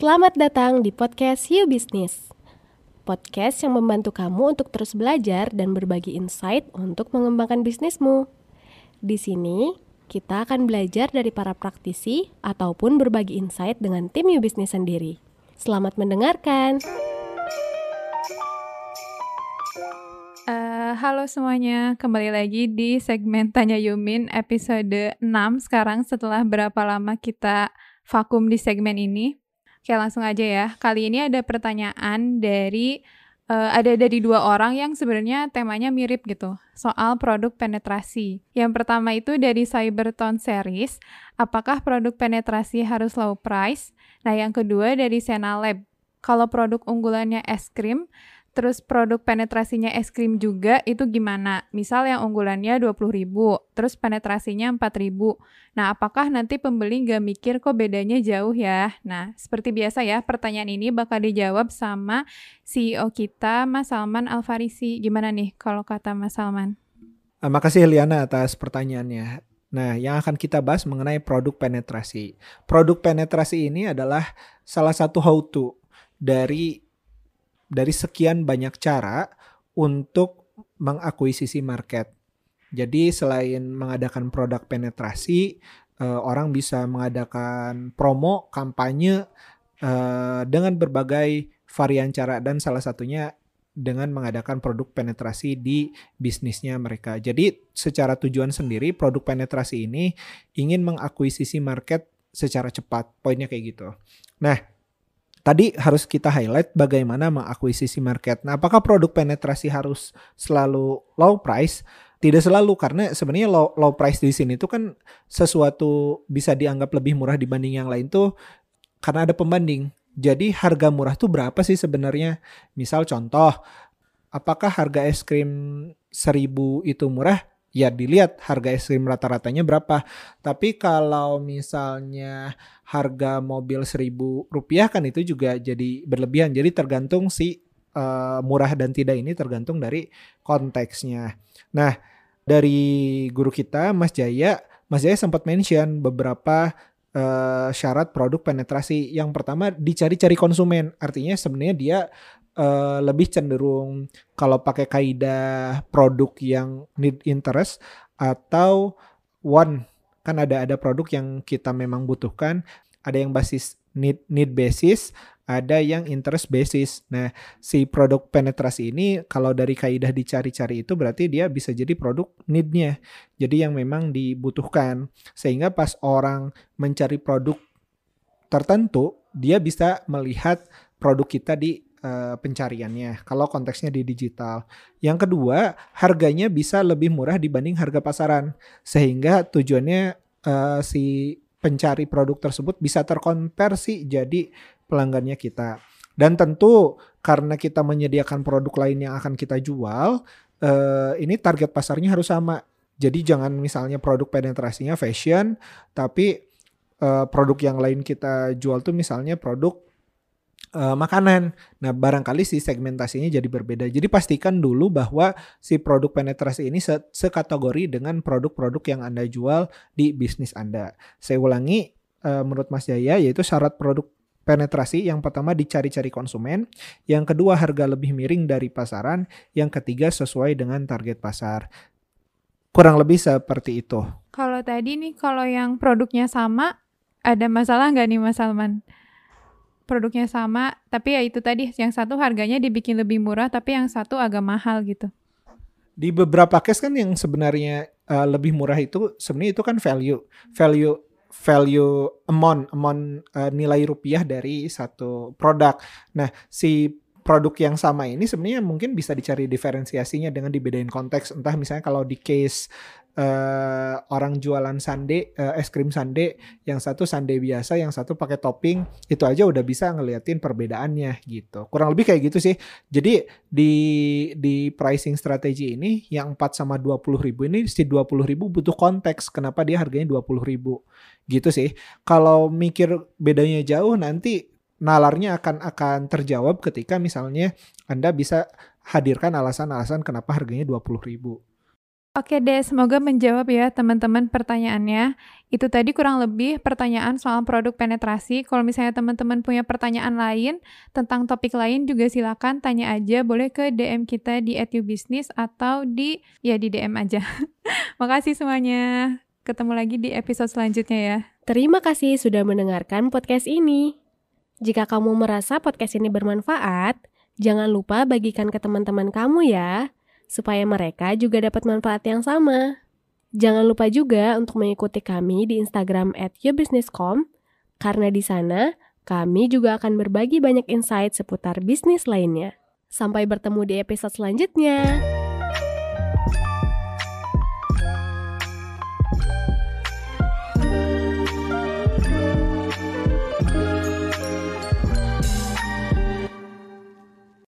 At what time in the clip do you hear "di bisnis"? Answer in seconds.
219.94-220.54